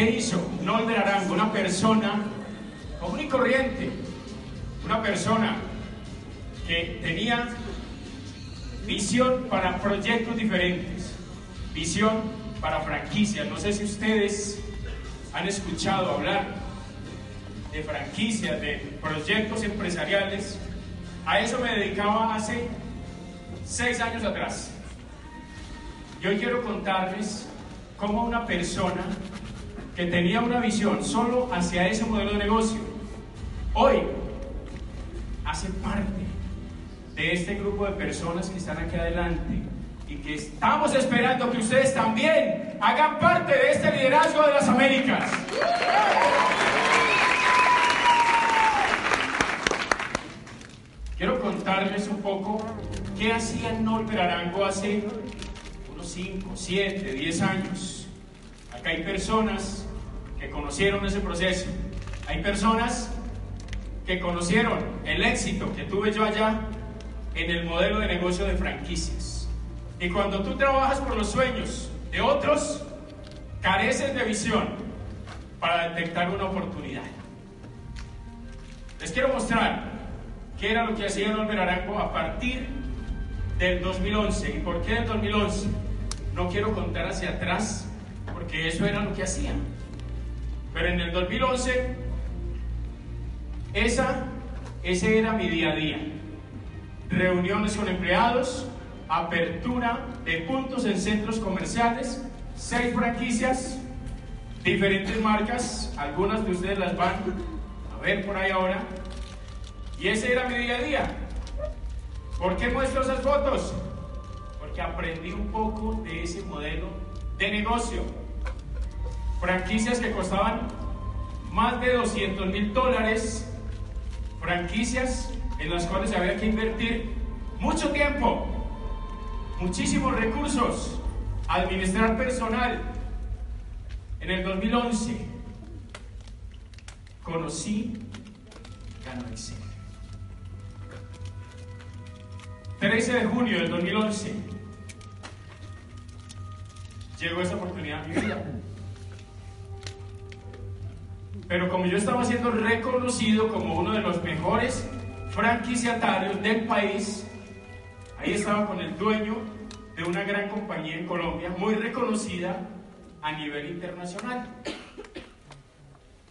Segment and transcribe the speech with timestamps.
[0.00, 2.22] qué hizo Nolder Arango, una persona
[2.98, 3.90] común y corriente,
[4.82, 5.56] una persona
[6.66, 7.50] que tenía
[8.86, 11.12] visión para proyectos diferentes,
[11.74, 12.22] visión
[12.62, 13.46] para franquicias.
[13.46, 14.62] No sé si ustedes
[15.34, 16.46] han escuchado hablar
[17.70, 20.58] de franquicias, de proyectos empresariales.
[21.26, 22.68] A eso me dedicaba hace
[23.66, 24.70] seis años atrás.
[26.22, 27.46] Y hoy quiero contarles
[27.98, 29.04] cómo una persona
[29.96, 32.80] que tenía una visión solo hacia ese modelo de negocio,
[33.74, 34.02] hoy
[35.44, 36.22] hace parte
[37.14, 39.62] de este grupo de personas que están aquí adelante
[40.08, 45.30] y que estamos esperando que ustedes también hagan parte de este liderazgo de las Américas.
[51.16, 52.64] Quiero contarles un poco
[53.18, 55.04] qué hacía Norbert Arango hace
[55.92, 57.99] unos 5, 7, 10 años.
[58.80, 59.86] Acá hay personas
[60.38, 61.66] que conocieron ese proceso.
[62.26, 63.10] Hay personas
[64.06, 66.60] que conocieron el éxito que tuve yo allá
[67.34, 69.46] en el modelo de negocio de franquicias.
[70.00, 72.82] Y cuando tú trabajas por los sueños de otros,
[73.60, 74.66] careces de visión
[75.60, 77.02] para detectar una oportunidad.
[78.98, 79.84] Les quiero mostrar
[80.58, 82.66] qué era lo que hacía Norbert Arango a partir
[83.58, 84.56] del 2011.
[84.56, 85.68] ¿Y por qué del 2011?
[86.34, 87.89] No quiero contar hacia atrás,
[88.50, 89.60] porque eso era lo que hacían.
[90.74, 91.94] Pero en el 2011,
[93.74, 94.24] esa,
[94.82, 95.98] ese era mi día a día.
[97.10, 98.66] Reuniones con empleados,
[99.08, 102.24] apertura de puntos en centros comerciales,
[102.56, 103.78] seis franquicias,
[104.64, 107.14] diferentes marcas, algunas de ustedes las van
[107.96, 108.82] a ver por ahí ahora.
[109.96, 111.16] Y ese era mi día a día.
[112.36, 113.72] ¿Por qué muestro esas fotos?
[114.58, 116.88] Porque aprendí un poco de ese modelo
[117.38, 118.19] de negocio.
[119.40, 120.68] Franquicias que costaban
[121.50, 123.50] más de 200 mil dólares.
[124.40, 127.14] Franquicias en las cuales había que invertir
[127.58, 128.46] mucho tiempo,
[129.60, 131.00] muchísimos recursos,
[131.48, 132.82] administrar personal.
[134.20, 135.26] En el 2011
[137.22, 137.98] conocí
[139.04, 139.56] Gano Excel.
[142.80, 144.34] 13 de junio del 2011
[147.18, 148.42] llegó esa oportunidad a mi vida.
[151.50, 154.88] Pero como yo estaba siendo reconocido como uno de los mejores
[155.30, 157.26] franquiciatarios del país,
[158.20, 159.34] ahí estaba con el dueño
[159.96, 162.68] de una gran compañía en Colombia, muy reconocida
[163.20, 164.48] a nivel internacional.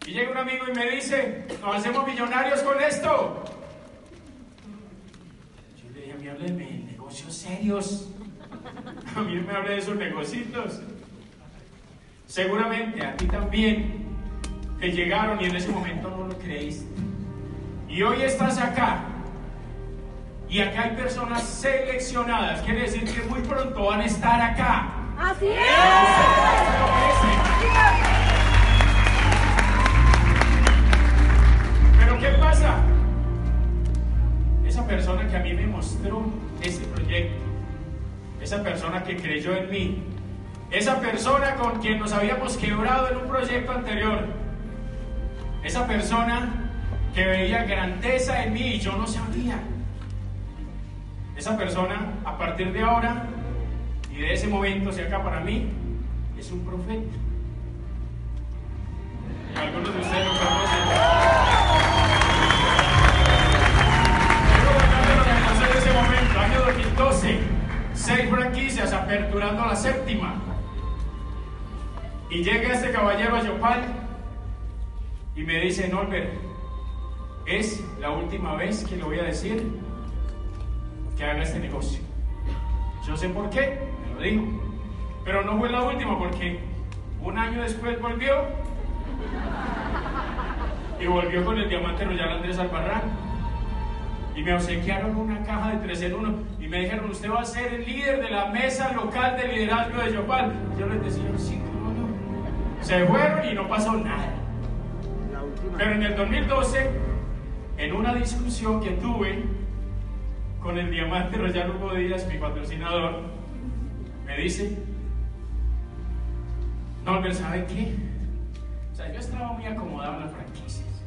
[0.08, 3.44] Y llega un amigo y me dice, nos hacemos millonarios con esto.
[5.84, 8.10] Yo le dije, a mí de negocios serios.
[9.18, 10.80] A mí me hable de esos negocios.
[12.26, 14.09] Seguramente a ti también
[14.80, 16.86] te llegaron y en ese momento no lo creíste.
[17.90, 19.02] Y hoy estás acá.
[20.48, 22.62] Y acá hay personas seleccionadas.
[22.62, 24.88] Quiere decir que muy pronto van a estar acá.
[25.18, 25.58] Así es.
[32.00, 32.78] Pero ¿qué pasa?
[34.66, 36.24] Esa persona que a mí me mostró
[36.62, 37.44] ese proyecto,
[38.42, 40.04] esa persona que creyó en mí,
[40.72, 44.39] esa persona con quien nos habíamos quebrado en un proyecto anterior,
[45.64, 46.50] esa persona
[47.14, 49.60] que veía grandeza en mí y yo no sabía.
[51.36, 53.26] Esa persona, a partir de ahora
[54.12, 55.70] y de ese momento hacia acá para mí,
[56.38, 57.16] es un profeta.
[59.58, 60.80] Algunos de ustedes lo conocen.
[65.62, 67.40] En ese momento, año 2012.
[67.94, 70.36] Seis franquicias aperturando la séptima.
[72.30, 73.99] Y llega este caballero a Yopal
[75.40, 76.34] y me dice, Norbert,
[77.46, 79.72] es la última vez que le voy a decir
[81.18, 82.02] que haga este negocio.
[83.08, 84.44] Yo sé por qué, me lo dijo.
[85.24, 86.60] Pero no fue la última porque
[87.24, 88.36] un año después volvió
[91.00, 93.04] y volvió con el diamante Royal Andrés Albarrán.
[94.36, 97.46] Y me obsequiaron una caja de 3 en 1 y me dijeron, usted va a
[97.46, 100.54] ser el líder de la mesa local de liderazgo de Yopal.
[100.78, 102.84] Yo les decía, sí, cómo no.
[102.84, 104.39] Se fueron y no pasó nada.
[105.80, 106.90] Pero en el 2012,
[107.78, 109.46] en una discusión que tuve
[110.62, 113.22] con el diamante Royal Hugo Díaz, mi patrocinador,
[114.26, 114.78] me dice,
[117.06, 117.96] No, pero ¿sabe qué?
[118.92, 121.02] O sea, yo estaba muy acomodado en las franquicias.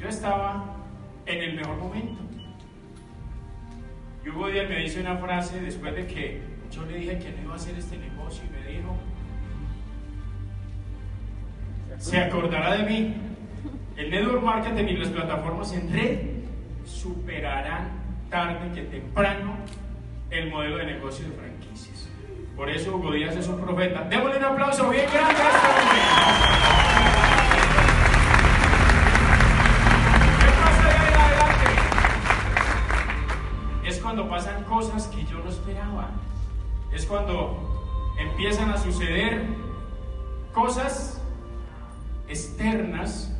[0.00, 0.76] Yo estaba
[1.26, 2.22] en el mejor momento.
[4.24, 7.42] Y Hugo Díaz me dice una frase después de que yo le dije que no
[7.42, 8.96] iba a hacer este negocio y me dijo,
[11.98, 13.29] se acordará de mí.
[13.96, 16.18] El network marketing y las plataformas en red
[16.84, 17.90] superarán
[18.30, 19.54] tarde que temprano
[20.30, 22.08] el modelo de negocio de franquicias.
[22.56, 24.02] Por eso Hugo es un profeta.
[24.02, 26.00] Démosle un aplauso bien grande a este hombre.
[33.88, 36.10] Es cuando pasan cosas que yo no esperaba.
[36.92, 39.46] Es cuando empiezan a suceder
[40.52, 41.20] cosas
[42.28, 43.39] externas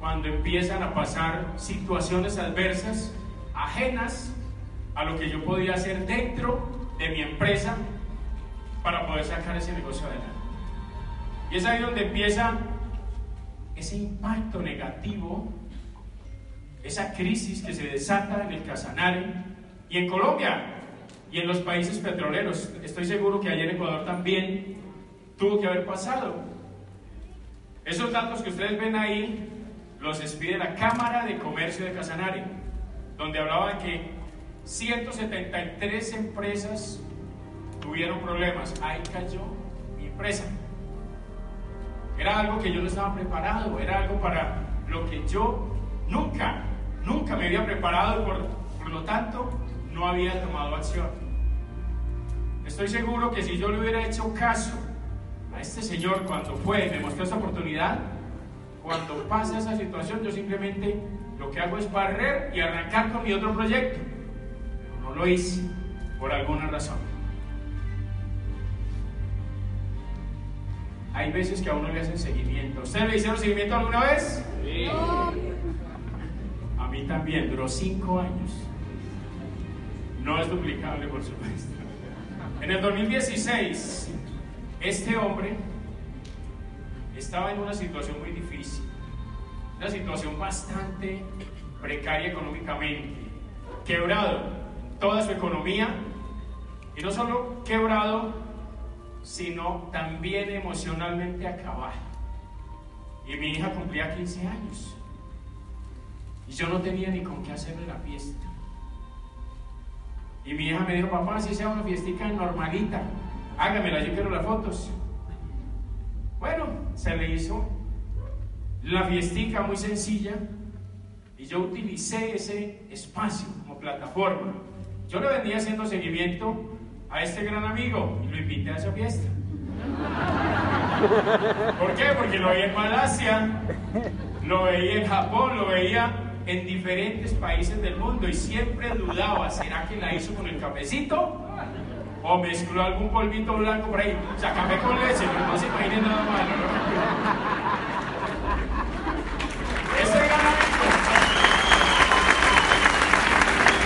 [0.00, 3.14] cuando empiezan a pasar situaciones adversas
[3.54, 4.34] ajenas
[4.94, 7.76] a lo que yo podía hacer dentro de mi empresa
[8.82, 10.28] para poder sacar ese negocio adelante.
[11.50, 12.58] Y es ahí donde empieza
[13.74, 15.52] ese impacto negativo,
[16.82, 19.26] esa crisis que se desata en el Casanare
[19.88, 20.74] y en Colombia
[21.32, 22.72] y en los países petroleros.
[22.82, 24.76] Estoy seguro que allá en Ecuador también
[25.36, 26.34] tuvo que haber pasado.
[27.84, 29.48] Esos datos que ustedes ven ahí
[30.04, 32.44] los expide la Cámara de Comercio de Casanare,
[33.16, 34.10] donde hablaba que
[34.64, 37.00] 173 empresas
[37.80, 38.74] tuvieron problemas.
[38.82, 39.40] Ahí cayó
[39.96, 40.44] mi empresa.
[42.18, 44.58] Era algo que yo no estaba preparado, era algo para
[44.88, 45.74] lo que yo
[46.06, 46.64] nunca,
[47.02, 48.46] nunca me había preparado y por,
[48.78, 49.58] por lo tanto
[49.90, 51.08] no había tomado acción.
[52.66, 54.74] Estoy seguro que si yo le hubiera hecho caso
[55.56, 58.13] a este señor cuando fue y me mostró esa oportunidad,
[58.84, 61.00] cuando pasa esa situación yo simplemente
[61.38, 63.98] lo que hago es barrer y arrancar con mi otro proyecto.
[63.98, 65.62] Pero no lo hice
[66.20, 66.98] por alguna razón.
[71.14, 72.82] Hay veces que a uno le hacen seguimiento.
[72.82, 74.44] ¿Ustedes le hicieron seguimiento alguna vez?
[74.62, 74.86] Sí.
[76.78, 78.50] A mí también, duró cinco años.
[80.22, 81.72] No es duplicable, por supuesto.
[82.60, 84.12] En el 2016,
[84.80, 85.56] este hombre
[87.16, 88.84] estaba en una situación muy difícil,
[89.76, 91.22] una situación bastante
[91.80, 93.30] precaria económicamente,
[93.84, 94.40] quebrado
[94.98, 95.94] toda su economía
[96.96, 98.32] y no solo quebrado,
[99.22, 101.92] sino también emocionalmente acabado.
[103.26, 104.94] Y mi hija cumplía 15 años
[106.46, 108.46] y yo no tenía ni con qué hacerle la fiesta.
[110.44, 113.02] Y mi hija me dijo, papá, si sea una fiestica normalita,
[113.58, 114.90] hágamela, yo quiero las fotos.
[116.44, 117.66] Bueno, se le hizo
[118.82, 120.32] la fiestica muy sencilla
[121.38, 124.52] y yo utilicé ese espacio como plataforma.
[125.08, 126.76] Yo le venía haciendo seguimiento
[127.08, 129.26] a este gran amigo y lo invité a esa fiesta.
[131.78, 132.04] ¿Por qué?
[132.14, 133.62] Porque lo veía en Malasia,
[134.44, 136.12] lo veía en Japón, lo veía
[136.44, 141.43] en diferentes países del mundo y siempre dudaba, ¿será que la hizo con el cafecito?
[142.26, 144.16] O mezcló algún polvito blanco por ahí.
[144.34, 146.64] O sea, con leche, pero no se imaginen nada malo, ¿no?
[150.02, 150.84] Ese gran amigo,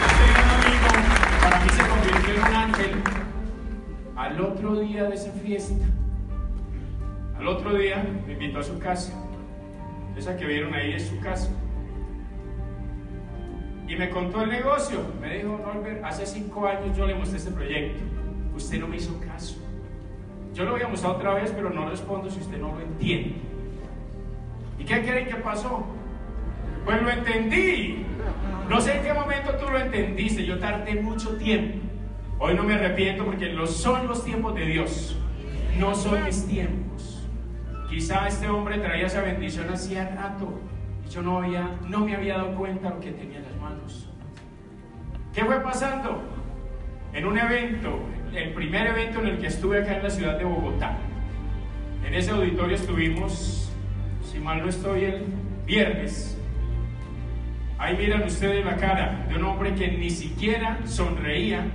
[0.07, 0.87] ese gran amigo,
[1.43, 3.03] para mí se convirtió en un ángel
[4.15, 5.85] al otro día de esa fiesta.
[7.37, 9.13] Al otro día me invitó a su casa.
[10.17, 11.51] Esa que vieron ahí es su casa.
[13.89, 15.01] Y me contó el negocio.
[15.21, 18.18] Me dijo, Norbert, hace cinco años yo le mostré este proyecto.
[18.59, 19.57] Usted no me hizo caso.
[20.53, 23.37] Yo lo voy a mostrar otra vez, pero no respondo si usted no lo entiende.
[24.81, 25.87] ¿Y qué creen que pasó?
[26.85, 28.05] Pues lo entendí.
[28.69, 30.45] No sé en qué momento tú lo entendiste.
[30.45, 31.79] Yo tardé mucho tiempo.
[32.41, 35.17] Hoy no me arrepiento porque los son los tiempos de Dios.
[35.79, 37.25] No son mis tiempos.
[37.89, 40.61] Quizá este hombre traía esa bendición hacía rato
[41.07, 44.11] y yo no, había, no me había dado cuenta lo que tenía en las manos.
[45.33, 46.23] ¿Qué fue pasando?
[47.13, 48.01] En un evento
[48.35, 50.97] el primer evento en el que estuve acá en la ciudad de Bogotá.
[52.05, 53.71] En ese auditorio estuvimos,
[54.23, 55.25] si mal no estoy, el
[55.67, 56.39] viernes.
[57.79, 61.67] Ahí miran ustedes la cara de un hombre que ni siquiera sonreía,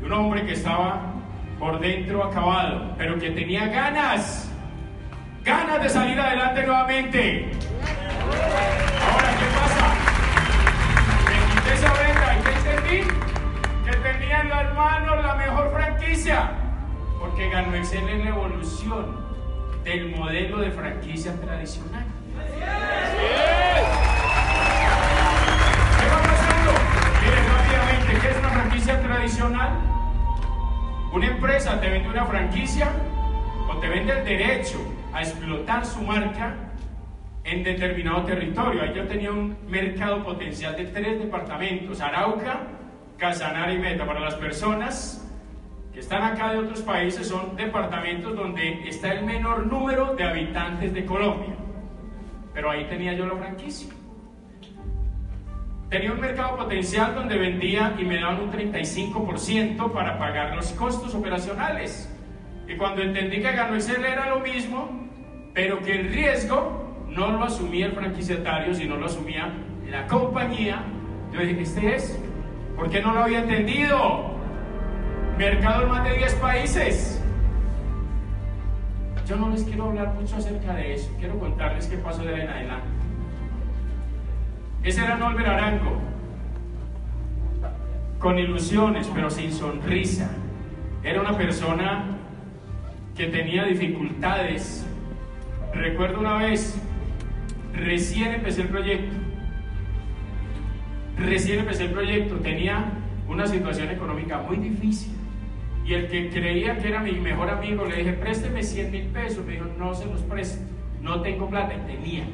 [0.00, 1.12] de un hombre que estaba
[1.58, 4.50] por dentro acabado, pero que tenía ganas,
[5.44, 7.50] ganas de salir adelante nuevamente.
[9.00, 9.94] Ahora, ¿qué pasa?
[11.26, 13.24] Me quité esa venda y ¿qué entendí?
[14.04, 15.72] tenía en las manos la mejor
[16.14, 16.50] franquicia,
[17.18, 19.16] porque ganó en la evolución
[19.82, 22.04] del modelo de franquicia tradicional.
[25.98, 26.70] ¿Qué va pasando?
[27.20, 29.70] Miren rápidamente, ¿qué es una franquicia tradicional?
[31.12, 32.92] Una empresa te vende una franquicia
[33.68, 34.78] o te vende el derecho
[35.12, 36.54] a explotar su marca
[37.42, 38.82] en determinado territorio.
[38.82, 42.60] Ahí yo tenía un mercado potencial de tres departamentos, Arauca,
[43.18, 44.06] Casanare y Meta.
[44.06, 45.23] Para las personas
[45.94, 50.92] que están acá de otros países son departamentos donde está el menor número de habitantes
[50.92, 51.54] de Colombia.
[52.52, 53.94] Pero ahí tenía yo la franquicia.
[55.88, 61.14] Tenía un mercado potencial donde vendía y me daban un 35% para pagar los costos
[61.14, 62.12] operacionales.
[62.66, 65.08] Y cuando entendí que ganó Excel era lo mismo,
[65.52, 69.52] pero que el riesgo no lo asumía el franquiciatario, sino lo asumía
[69.88, 70.82] la compañía,
[71.32, 72.20] yo dije, este es.
[72.74, 74.33] ¿Por qué no lo había entendido?
[75.38, 77.20] Mercado en más de 10 países.
[79.26, 82.40] Yo no les quiero hablar mucho acerca de eso, quiero contarles qué pasó de ahí
[82.42, 82.88] en adelante.
[84.84, 85.98] Ese era Nolber Arango,
[88.18, 90.30] con ilusiones, pero sin sonrisa.
[91.02, 92.04] Era una persona
[93.16, 94.86] que tenía dificultades.
[95.72, 96.76] Recuerdo una vez,
[97.72, 99.16] recién empecé el proyecto,
[101.18, 102.84] recién empecé el proyecto, tenía
[103.26, 105.13] una situación económica muy difícil.
[105.84, 109.44] Y el que creía que era mi mejor amigo le dije, présteme 100 mil pesos.
[109.44, 110.64] Me dijo, no se los presto,
[111.02, 111.74] no tengo plata.
[111.74, 112.24] Y tenía.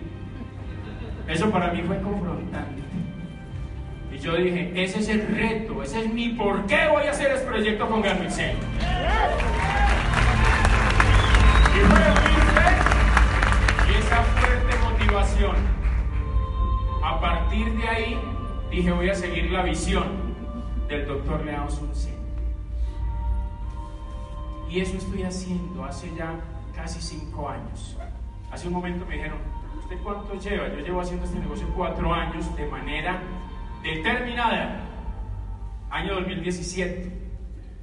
[1.27, 2.83] Eso para mí fue confrontante.
[4.13, 7.33] Y yo dije, ese es el reto, ese es mi por qué voy a hacer
[7.33, 8.57] este proyecto con Garmicel.
[11.75, 12.41] Y fue mi
[13.91, 15.57] y esa fuerte motivación.
[17.03, 18.19] A partir de ahí
[18.71, 20.05] dije, voy a seguir la visión
[20.89, 22.20] del doctor Leao Sunce.
[24.71, 26.39] Y eso estoy haciendo hace ya
[26.75, 27.99] casi cinco años.
[28.53, 29.39] Hace un momento me dijeron,
[29.91, 30.69] ¿Usted cuánto lleva?
[30.69, 33.21] Yo llevo haciendo este negocio cuatro años de manera
[33.83, 34.83] determinada.
[35.91, 37.13] Año 2017.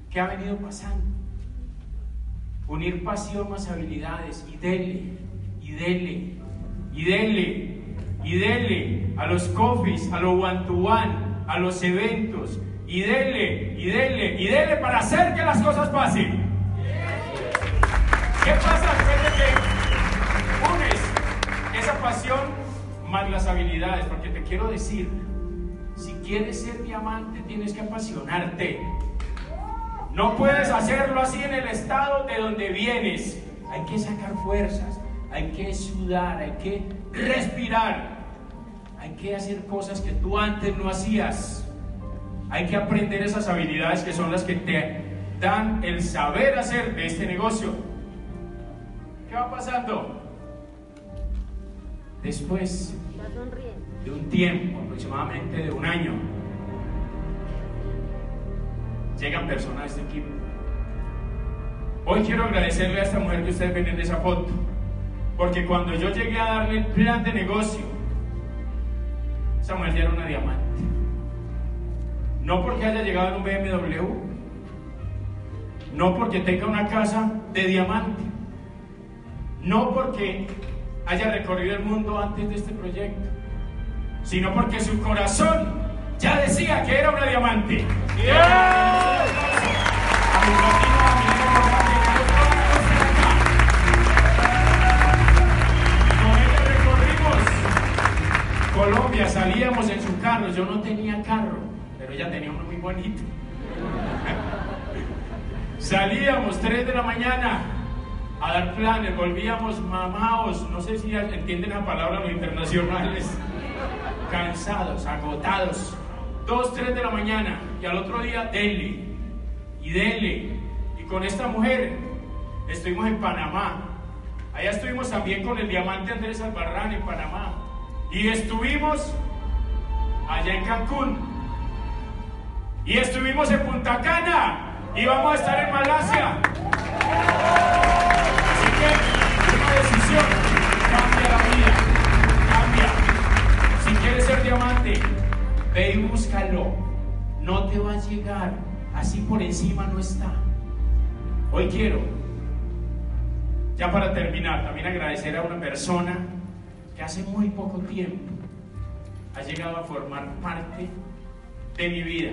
[0.09, 1.03] ¿Qué ha venido pasando?
[2.65, 5.17] Unir pasión más habilidades y dele,
[5.61, 6.33] y dele,
[6.93, 7.81] y dele,
[8.23, 11.13] y dele a los coffees, a los one to one,
[11.47, 16.36] a los eventos, y dele, y dele, y dele para hacer que las cosas pasen.
[18.47, 22.39] ¿Qué pasa después de que unes esa pasión
[23.09, 25.09] más las habilidades, porque te quiero decir,
[25.97, 28.79] si quieres ser diamante tienes que apasionarte.
[30.13, 33.43] No puedes hacerlo así en el estado de donde vienes.
[33.69, 34.97] Hay que sacar fuerzas,
[35.29, 38.17] hay que sudar, hay que respirar,
[38.97, 41.67] hay que hacer cosas que tú antes no hacías.
[42.49, 45.01] Hay que aprender esas habilidades que son las que te
[45.41, 47.86] dan el saber hacer de este negocio.
[49.37, 50.19] ¿Qué va pasando?
[52.23, 52.97] Después
[54.03, 56.13] de un tiempo, aproximadamente de un año,
[59.19, 60.27] llegan personas de este equipo.
[62.03, 64.47] Hoy quiero agradecerle a esta mujer que ustedes ven en esa foto,
[65.37, 67.85] porque cuando yo llegué a darle el plan de negocio,
[69.61, 70.81] esa mujer ya era una diamante.
[72.41, 74.03] No porque haya llegado en un BMW,
[75.93, 78.26] no porque tenga una casa de diamante,
[79.67, 80.47] no porque
[81.05, 83.29] haya recorrido el mundo antes de este proyecto,
[84.23, 85.81] sino porque su corazón
[86.19, 87.85] ya decía que era una diamante.
[98.73, 101.57] Colombia, salíamos en su carro, yo no tenía carro,
[101.99, 103.21] pero ella tenía uno muy bonito.
[105.77, 107.76] Salíamos 3 de la mañana
[108.39, 113.37] a dar planes, volvíamos mamados, no sé si entienden la palabra los internacionales,
[114.29, 115.97] cansados, agotados,
[116.45, 118.99] 2, 3 de la mañana y al otro día dele
[119.81, 120.59] y dele.
[120.99, 121.97] Y con esta mujer
[122.69, 123.81] estuvimos en Panamá,
[124.53, 127.53] allá estuvimos también con el diamante Andrés Albarrán en Panamá.
[128.11, 129.13] Y estuvimos
[130.29, 131.17] allá en Cancún.
[132.85, 137.76] Y estuvimos en Punta Cana y vamos a estar en Malasia
[138.85, 140.25] una decisión
[140.91, 141.73] cambia la vida,
[142.49, 142.89] cambia.
[143.83, 144.93] Si quieres ser diamante,
[145.73, 146.87] ve y búscalo.
[147.41, 148.53] No te va a llegar,
[148.93, 150.33] así por encima no está.
[151.51, 152.01] Hoy quiero,
[153.77, 156.25] ya para terminar, también agradecer a una persona
[156.95, 158.33] que hace muy poco tiempo
[159.35, 160.89] ha llegado a formar parte
[161.77, 162.31] de mi vida.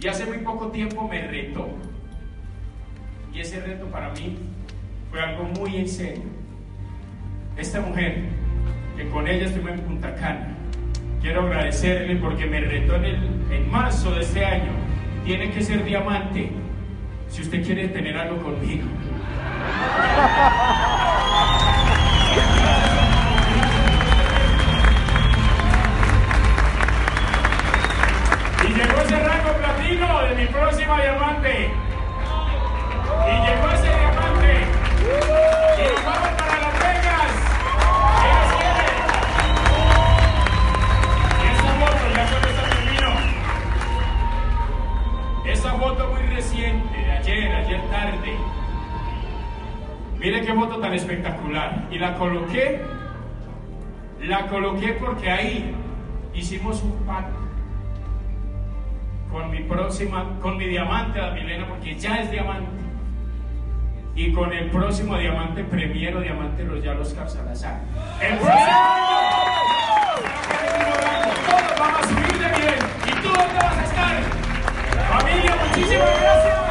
[0.00, 1.68] Y hace muy poco tiempo me retó.
[3.32, 4.38] Y ese reto para mí
[5.10, 6.22] fue algo muy en serio.
[7.56, 8.22] Esta mujer,
[8.96, 10.56] que con ella estuve en Punta Cana,
[11.20, 13.18] quiero agradecerle porque me retó en, el,
[13.50, 14.70] en marzo de este año.
[15.24, 16.50] Tiene que ser diamante
[17.28, 18.84] si usted quiere tener algo conmigo.
[50.20, 51.88] Mire qué moto tan espectacular.
[51.90, 52.82] Y la coloqué,
[54.22, 55.74] la coloqué porque ahí
[56.34, 57.40] hicimos un pacto
[59.32, 62.70] con mi próxima, con mi diamante, la Milena, porque ya es diamante.
[64.14, 67.80] Y con el próximo diamante, premiero diamante, los ya los Salazar.
[68.20, 68.66] El próximo
[71.46, 74.22] todos vamos a subir de nivel y todos te vas a estar.
[75.08, 76.69] Familia, muchísimas gracias.